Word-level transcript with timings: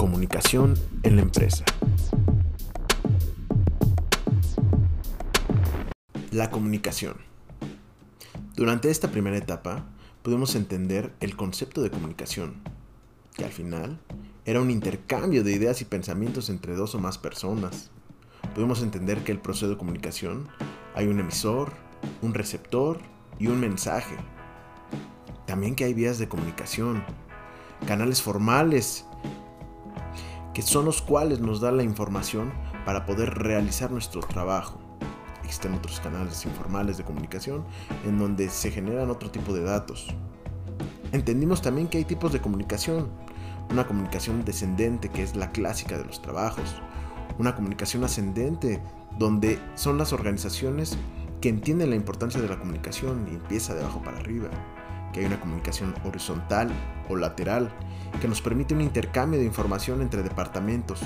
Comunicación 0.00 0.78
en 1.02 1.16
la 1.16 1.20
empresa. 1.20 1.62
La 6.30 6.50
comunicación. 6.50 7.16
Durante 8.56 8.90
esta 8.90 9.10
primera 9.10 9.36
etapa 9.36 9.84
pudimos 10.22 10.54
entender 10.54 11.12
el 11.20 11.36
concepto 11.36 11.82
de 11.82 11.90
comunicación, 11.90 12.62
que 13.34 13.44
al 13.44 13.52
final 13.52 14.00
era 14.46 14.62
un 14.62 14.70
intercambio 14.70 15.44
de 15.44 15.52
ideas 15.52 15.82
y 15.82 15.84
pensamientos 15.84 16.48
entre 16.48 16.74
dos 16.76 16.94
o 16.94 16.98
más 16.98 17.18
personas. 17.18 17.90
Pudimos 18.54 18.80
entender 18.80 19.22
que 19.22 19.32
el 19.32 19.38
proceso 19.38 19.68
de 19.68 19.76
comunicación 19.76 20.48
hay 20.94 21.08
un 21.08 21.20
emisor, 21.20 21.74
un 22.22 22.32
receptor 22.32 23.00
y 23.38 23.48
un 23.48 23.60
mensaje. 23.60 24.16
También 25.46 25.74
que 25.74 25.84
hay 25.84 25.92
vías 25.92 26.18
de 26.18 26.26
comunicación, 26.26 27.04
canales 27.86 28.22
formales, 28.22 29.04
que 30.54 30.62
son 30.62 30.84
los 30.84 31.02
cuales 31.02 31.40
nos 31.40 31.60
dan 31.60 31.76
la 31.76 31.82
información 31.82 32.52
para 32.84 33.06
poder 33.06 33.34
realizar 33.34 33.90
nuestro 33.90 34.20
trabajo. 34.20 34.80
Existen 35.44 35.74
otros 35.74 36.00
canales 36.00 36.44
informales 36.44 36.96
de 36.96 37.04
comunicación 37.04 37.64
en 38.04 38.18
donde 38.18 38.48
se 38.48 38.70
generan 38.70 39.10
otro 39.10 39.30
tipo 39.30 39.52
de 39.52 39.62
datos. 39.62 40.08
Entendimos 41.12 41.62
también 41.62 41.88
que 41.88 41.98
hay 41.98 42.04
tipos 42.04 42.32
de 42.32 42.40
comunicación. 42.40 43.08
Una 43.70 43.86
comunicación 43.86 44.44
descendente, 44.44 45.08
que 45.08 45.22
es 45.22 45.36
la 45.36 45.50
clásica 45.50 45.98
de 45.98 46.04
los 46.04 46.22
trabajos. 46.22 46.76
Una 47.38 47.54
comunicación 47.54 48.04
ascendente, 48.04 48.80
donde 49.18 49.58
son 49.74 49.98
las 49.98 50.12
organizaciones 50.12 50.96
que 51.40 51.48
entienden 51.48 51.90
la 51.90 51.96
importancia 51.96 52.40
de 52.40 52.48
la 52.48 52.58
comunicación 52.58 53.26
y 53.30 53.34
empieza 53.34 53.74
de 53.74 53.82
abajo 53.82 54.02
para 54.02 54.18
arriba 54.18 54.50
que 55.12 55.20
hay 55.20 55.26
una 55.26 55.40
comunicación 55.40 55.94
horizontal 56.04 56.70
o 57.08 57.16
lateral 57.16 57.70
que 58.20 58.28
nos 58.28 58.40
permite 58.40 58.74
un 58.74 58.80
intercambio 58.80 59.38
de 59.38 59.46
información 59.46 60.02
entre 60.02 60.22
departamentos. 60.22 61.00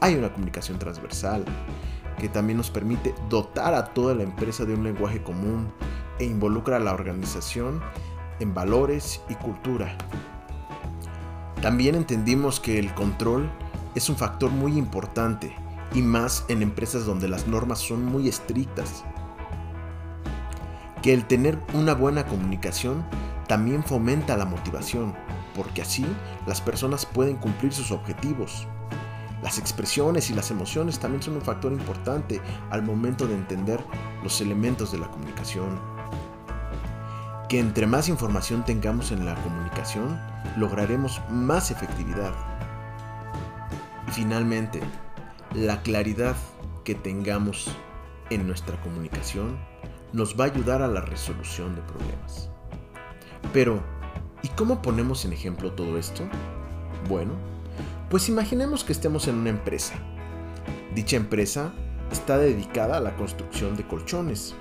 Hay 0.00 0.14
una 0.14 0.32
comunicación 0.32 0.78
transversal 0.78 1.44
que 2.18 2.28
también 2.28 2.56
nos 2.56 2.70
permite 2.70 3.14
dotar 3.28 3.74
a 3.74 3.86
toda 3.86 4.14
la 4.14 4.22
empresa 4.22 4.64
de 4.64 4.74
un 4.74 4.84
lenguaje 4.84 5.22
común 5.22 5.68
e 6.18 6.24
involucra 6.24 6.76
a 6.76 6.80
la 6.80 6.94
organización 6.94 7.80
en 8.40 8.54
valores 8.54 9.20
y 9.28 9.34
cultura. 9.34 9.96
También 11.60 11.94
entendimos 11.94 12.60
que 12.60 12.78
el 12.78 12.94
control 12.94 13.50
es 13.94 14.08
un 14.08 14.16
factor 14.16 14.50
muy 14.50 14.76
importante 14.78 15.54
y 15.94 16.02
más 16.02 16.44
en 16.48 16.62
empresas 16.62 17.06
donde 17.06 17.28
las 17.28 17.46
normas 17.46 17.78
son 17.78 18.04
muy 18.04 18.28
estrictas 18.28 19.04
que 21.06 21.14
el 21.14 21.24
tener 21.24 21.56
una 21.72 21.94
buena 21.94 22.26
comunicación 22.26 23.04
también 23.46 23.84
fomenta 23.84 24.36
la 24.36 24.44
motivación, 24.44 25.14
porque 25.54 25.82
así 25.82 26.04
las 26.48 26.60
personas 26.60 27.06
pueden 27.06 27.36
cumplir 27.36 27.72
sus 27.72 27.92
objetivos. 27.92 28.66
Las 29.40 29.60
expresiones 29.60 30.30
y 30.30 30.34
las 30.34 30.50
emociones 30.50 30.98
también 30.98 31.22
son 31.22 31.36
un 31.36 31.42
factor 31.42 31.70
importante 31.70 32.40
al 32.70 32.82
momento 32.82 33.28
de 33.28 33.36
entender 33.36 33.78
los 34.24 34.40
elementos 34.40 34.90
de 34.90 34.98
la 34.98 35.08
comunicación. 35.08 35.78
Que 37.48 37.60
entre 37.60 37.86
más 37.86 38.08
información 38.08 38.64
tengamos 38.64 39.12
en 39.12 39.24
la 39.24 39.36
comunicación, 39.36 40.20
lograremos 40.56 41.22
más 41.30 41.70
efectividad. 41.70 42.32
Y 44.08 44.10
finalmente, 44.10 44.80
la 45.54 45.82
claridad 45.82 46.34
que 46.82 46.96
tengamos 46.96 47.70
en 48.28 48.48
nuestra 48.48 48.76
comunicación 48.82 49.56
nos 50.16 50.34
va 50.34 50.44
a 50.44 50.46
ayudar 50.48 50.80
a 50.80 50.88
la 50.88 51.02
resolución 51.02 51.74
de 51.74 51.82
problemas. 51.82 52.48
Pero, 53.52 53.82
¿y 54.42 54.48
cómo 54.48 54.80
ponemos 54.80 55.26
en 55.26 55.34
ejemplo 55.34 55.72
todo 55.72 55.98
esto? 55.98 56.22
Bueno, 57.06 57.32
pues 58.08 58.30
imaginemos 58.30 58.82
que 58.82 58.92
estemos 58.92 59.28
en 59.28 59.34
una 59.34 59.50
empresa. 59.50 59.92
Dicha 60.94 61.16
empresa 61.16 61.74
está 62.10 62.38
dedicada 62.38 62.96
a 62.96 63.00
la 63.00 63.14
construcción 63.14 63.76
de 63.76 63.86
colchones. 63.86 64.54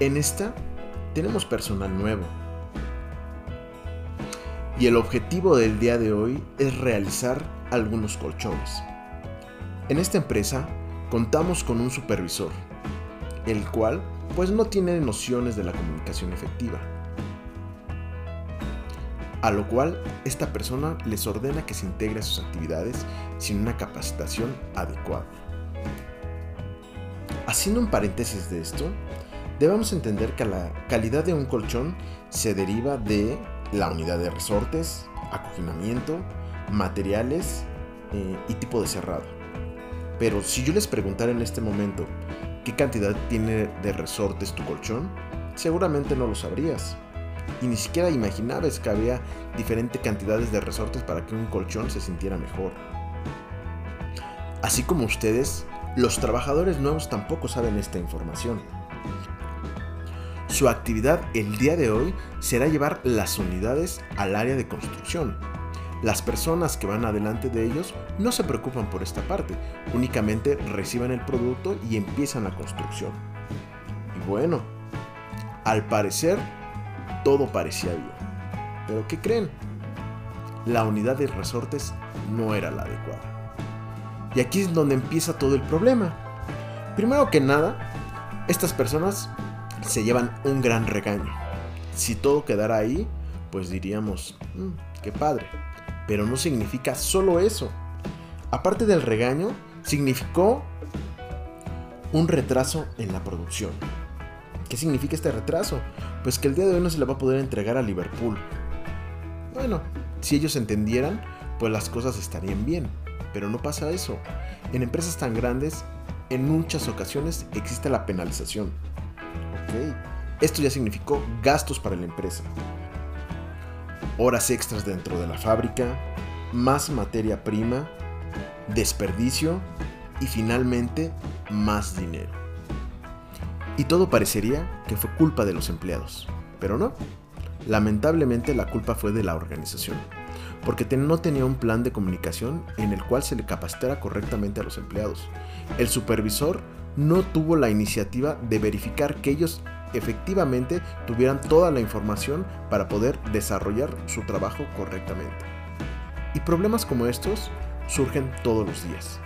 En 0.00 0.18
esta 0.18 0.54
tenemos 1.14 1.46
personal 1.46 1.96
nuevo. 1.96 2.24
Y 4.78 4.86
el 4.86 4.96
objetivo 4.96 5.56
del 5.56 5.80
día 5.80 5.96
de 5.96 6.12
hoy 6.12 6.42
es 6.58 6.76
realizar 6.76 7.42
algunos 7.70 8.18
colchones. 8.18 8.82
En 9.88 9.96
esta 9.96 10.18
empresa 10.18 10.68
contamos 11.08 11.64
con 11.64 11.80
un 11.80 11.90
supervisor, 11.90 12.50
el 13.46 13.64
cual 13.70 14.02
pues 14.34 14.50
no 14.50 14.66
tiene 14.66 15.00
nociones 15.00 15.56
de 15.56 15.64
la 15.64 15.72
comunicación 15.72 16.32
efectiva. 16.32 16.78
A 19.42 19.50
lo 19.50 19.68
cual 19.68 20.02
esta 20.24 20.52
persona 20.52 20.98
les 21.06 21.26
ordena 21.26 21.64
que 21.64 21.74
se 21.74 21.86
integre 21.86 22.20
a 22.20 22.22
sus 22.22 22.44
actividades 22.44 23.06
sin 23.38 23.60
una 23.60 23.76
capacitación 23.76 24.54
adecuada. 24.74 25.26
Haciendo 27.46 27.80
un 27.80 27.86
paréntesis 27.86 28.50
de 28.50 28.60
esto, 28.60 28.86
debemos 29.60 29.92
entender 29.92 30.34
que 30.34 30.44
la 30.44 30.72
calidad 30.88 31.24
de 31.24 31.32
un 31.32 31.44
colchón 31.44 31.96
se 32.28 32.54
deriva 32.54 32.96
de 32.96 33.38
la 33.72 33.90
unidad 33.90 34.18
de 34.18 34.30
resortes, 34.30 35.06
acoginamiento, 35.30 36.18
materiales 36.72 37.62
eh, 38.12 38.36
y 38.48 38.54
tipo 38.54 38.80
de 38.80 38.88
cerrado. 38.88 39.24
Pero 40.18 40.42
si 40.42 40.64
yo 40.64 40.72
les 40.72 40.86
preguntara 40.86 41.30
en 41.30 41.42
este 41.42 41.60
momento 41.60 42.06
qué 42.66 42.74
cantidad 42.74 43.14
tiene 43.28 43.68
de 43.80 43.92
resortes 43.92 44.52
tu 44.52 44.64
colchón, 44.64 45.08
seguramente 45.54 46.16
no 46.16 46.26
lo 46.26 46.34
sabrías. 46.34 46.96
Y 47.62 47.66
ni 47.68 47.76
siquiera 47.76 48.10
imaginabas 48.10 48.80
que 48.80 48.90
había 48.90 49.20
diferentes 49.56 50.02
cantidades 50.02 50.50
de 50.50 50.60
resortes 50.60 51.04
para 51.04 51.24
que 51.24 51.36
un 51.36 51.46
colchón 51.46 51.88
se 51.92 52.00
sintiera 52.00 52.36
mejor. 52.36 52.72
Así 54.62 54.82
como 54.82 55.04
ustedes, 55.04 55.64
los 55.96 56.18
trabajadores 56.18 56.80
nuevos 56.80 57.08
tampoco 57.08 57.46
saben 57.46 57.78
esta 57.78 58.00
información. 58.00 58.60
Su 60.48 60.68
actividad 60.68 61.20
el 61.34 61.58
día 61.58 61.76
de 61.76 61.92
hoy 61.92 62.12
será 62.40 62.66
llevar 62.66 63.00
las 63.04 63.38
unidades 63.38 64.00
al 64.16 64.34
área 64.34 64.56
de 64.56 64.66
construcción, 64.66 65.38
las 66.02 66.20
personas 66.20 66.76
que 66.76 66.86
van 66.86 67.04
adelante 67.04 67.48
de 67.48 67.64
ellos 67.64 67.94
no 68.18 68.30
se 68.30 68.44
preocupan 68.44 68.90
por 68.90 69.02
esta 69.02 69.22
parte, 69.22 69.54
únicamente 69.94 70.56
reciben 70.56 71.10
el 71.10 71.24
producto 71.24 71.78
y 71.88 71.96
empiezan 71.96 72.44
la 72.44 72.54
construcción. 72.54 73.10
Y 74.14 74.28
bueno, 74.28 74.60
al 75.64 75.86
parecer 75.86 76.38
todo 77.24 77.46
parecía 77.46 77.92
bien. 77.92 78.10
Pero 78.86 79.08
¿qué 79.08 79.18
creen? 79.18 79.50
La 80.66 80.84
unidad 80.84 81.16
de 81.16 81.28
resortes 81.28 81.94
no 82.30 82.54
era 82.54 82.70
la 82.70 82.82
adecuada. 82.82 83.54
Y 84.34 84.40
aquí 84.40 84.60
es 84.60 84.74
donde 84.74 84.94
empieza 84.94 85.38
todo 85.38 85.54
el 85.54 85.62
problema. 85.62 86.14
Primero 86.94 87.30
que 87.30 87.40
nada, 87.40 88.44
estas 88.48 88.74
personas 88.74 89.30
se 89.80 90.04
llevan 90.04 90.34
un 90.44 90.60
gran 90.60 90.86
regaño. 90.86 91.32
Si 91.94 92.14
todo 92.14 92.44
quedara 92.44 92.76
ahí, 92.76 93.08
pues 93.50 93.70
diríamos, 93.70 94.36
mm, 94.54 95.00
qué 95.02 95.12
padre 95.12 95.46
pero 96.06 96.26
no 96.26 96.36
significa 96.36 96.94
solo 96.94 97.40
eso. 97.40 97.70
Aparte 98.50 98.86
del 98.86 99.02
regaño, 99.02 99.50
significó 99.82 100.62
un 102.12 102.28
retraso 102.28 102.86
en 102.98 103.12
la 103.12 103.24
producción. 103.24 103.72
¿Qué 104.68 104.76
significa 104.76 105.14
este 105.14 105.32
retraso? 105.32 105.80
Pues 106.22 106.38
que 106.38 106.48
el 106.48 106.54
día 106.54 106.66
de 106.66 106.74
hoy 106.74 106.80
no 106.80 106.90
se 106.90 106.98
le 106.98 107.04
va 107.04 107.14
a 107.14 107.18
poder 107.18 107.40
entregar 107.40 107.76
a 107.76 107.82
Liverpool. 107.82 108.36
Bueno, 109.54 109.80
si 110.20 110.36
ellos 110.36 110.56
entendieran, 110.56 111.20
pues 111.58 111.72
las 111.72 111.88
cosas 111.88 112.18
estarían 112.18 112.64
bien. 112.64 112.88
Pero 113.32 113.48
no 113.48 113.58
pasa 113.58 113.90
eso. 113.90 114.18
En 114.72 114.82
empresas 114.82 115.16
tan 115.16 115.34
grandes, 115.34 115.84
en 116.30 116.48
muchas 116.48 116.88
ocasiones 116.88 117.46
existe 117.54 117.90
la 117.90 118.06
penalización. 118.06 118.70
Esto 120.40 120.62
ya 120.62 120.70
significó 120.70 121.22
gastos 121.42 121.78
para 121.78 121.96
la 121.96 122.04
empresa 122.04 122.42
horas 124.18 124.50
extras 124.50 124.84
dentro 124.84 125.18
de 125.18 125.26
la 125.26 125.38
fábrica, 125.38 125.98
más 126.52 126.90
materia 126.90 127.44
prima, 127.44 127.88
desperdicio 128.74 129.60
y 130.20 130.26
finalmente 130.26 131.12
más 131.50 131.96
dinero. 131.96 132.30
Y 133.76 133.84
todo 133.84 134.08
parecería 134.08 134.82
que 134.86 134.96
fue 134.96 135.10
culpa 135.16 135.44
de 135.44 135.52
los 135.52 135.68
empleados, 135.68 136.28
pero 136.60 136.78
no. 136.78 136.94
Lamentablemente 137.66 138.54
la 138.54 138.70
culpa 138.70 138.94
fue 138.94 139.12
de 139.12 139.24
la 139.24 139.34
organización, 139.34 139.96
porque 140.64 140.96
no 140.96 141.18
tenía 141.18 141.44
un 141.44 141.56
plan 141.56 141.82
de 141.82 141.92
comunicación 141.92 142.62
en 142.78 142.92
el 142.92 143.04
cual 143.04 143.22
se 143.22 143.36
le 143.36 143.44
capacitara 143.44 144.00
correctamente 144.00 144.60
a 144.60 144.64
los 144.64 144.78
empleados. 144.78 145.28
El 145.76 145.88
supervisor 145.88 146.62
no 146.96 147.22
tuvo 147.22 147.56
la 147.56 147.68
iniciativa 147.68 148.38
de 148.48 148.58
verificar 148.58 149.16
que 149.16 149.30
ellos 149.30 149.60
efectivamente 149.96 150.80
tuvieran 151.06 151.40
toda 151.40 151.70
la 151.70 151.80
información 151.80 152.46
para 152.70 152.88
poder 152.88 153.18
desarrollar 153.32 153.90
su 154.06 154.22
trabajo 154.22 154.64
correctamente. 154.76 155.44
Y 156.34 156.40
problemas 156.40 156.84
como 156.84 157.06
estos 157.06 157.50
surgen 157.88 158.30
todos 158.42 158.66
los 158.66 158.84
días. 158.84 159.20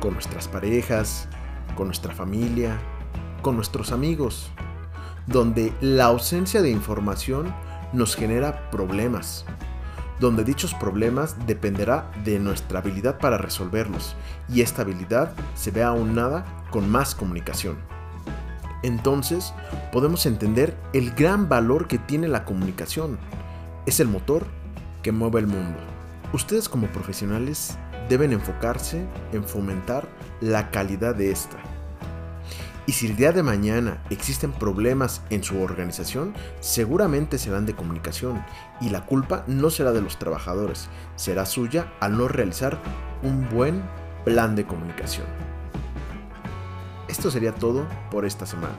Con 0.00 0.14
nuestras 0.14 0.48
parejas, 0.48 1.28
con 1.74 1.86
nuestra 1.88 2.14
familia, 2.14 2.78
con 3.42 3.56
nuestros 3.56 3.92
amigos, 3.92 4.50
donde 5.26 5.72
la 5.80 6.06
ausencia 6.06 6.62
de 6.62 6.70
información 6.70 7.54
nos 7.92 8.16
genera 8.16 8.70
problemas. 8.70 9.44
donde 10.18 10.44
dichos 10.44 10.72
problemas 10.72 11.36
dependerá 11.46 12.10
de 12.24 12.38
nuestra 12.38 12.78
habilidad 12.78 13.18
para 13.18 13.36
resolverlos 13.36 14.16
y 14.48 14.62
esta 14.62 14.82
habilidad 14.82 15.32
se 15.54 15.70
vea 15.70 15.88
aunada 15.88 16.46
con 16.70 16.90
más 16.90 17.14
comunicación. 17.14 17.95
Entonces 18.86 19.52
podemos 19.90 20.26
entender 20.26 20.76
el 20.92 21.10
gran 21.10 21.48
valor 21.48 21.88
que 21.88 21.98
tiene 21.98 22.28
la 22.28 22.44
comunicación. 22.44 23.18
Es 23.84 23.98
el 23.98 24.06
motor 24.06 24.46
que 25.02 25.10
mueve 25.10 25.40
el 25.40 25.48
mundo. 25.48 25.76
Ustedes 26.32 26.68
como 26.68 26.86
profesionales 26.86 27.76
deben 28.08 28.32
enfocarse 28.32 29.04
en 29.32 29.42
fomentar 29.42 30.06
la 30.40 30.70
calidad 30.70 31.16
de 31.16 31.32
esta. 31.32 31.56
Y 32.86 32.92
si 32.92 33.08
el 33.08 33.16
día 33.16 33.32
de 33.32 33.42
mañana 33.42 34.00
existen 34.08 34.52
problemas 34.52 35.20
en 35.30 35.42
su 35.42 35.60
organización, 35.60 36.32
seguramente 36.60 37.38
serán 37.38 37.66
de 37.66 37.74
comunicación 37.74 38.44
y 38.80 38.90
la 38.90 39.04
culpa 39.04 39.42
no 39.48 39.70
será 39.70 39.90
de 39.90 40.02
los 40.02 40.16
trabajadores, 40.16 40.88
será 41.16 41.44
suya 41.44 41.92
al 41.98 42.16
no 42.16 42.28
realizar 42.28 42.80
un 43.24 43.48
buen 43.48 43.82
plan 44.24 44.54
de 44.54 44.64
comunicación. 44.64 45.45
Esto 47.08 47.30
sería 47.30 47.54
todo 47.54 47.86
por 48.10 48.24
esta 48.24 48.46
semana. 48.46 48.76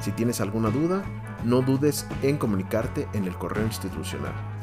Si 0.00 0.12
tienes 0.12 0.40
alguna 0.40 0.70
duda, 0.70 1.02
no 1.44 1.62
dudes 1.62 2.06
en 2.22 2.36
comunicarte 2.36 3.08
en 3.12 3.24
el 3.24 3.36
correo 3.36 3.64
institucional 3.64 4.55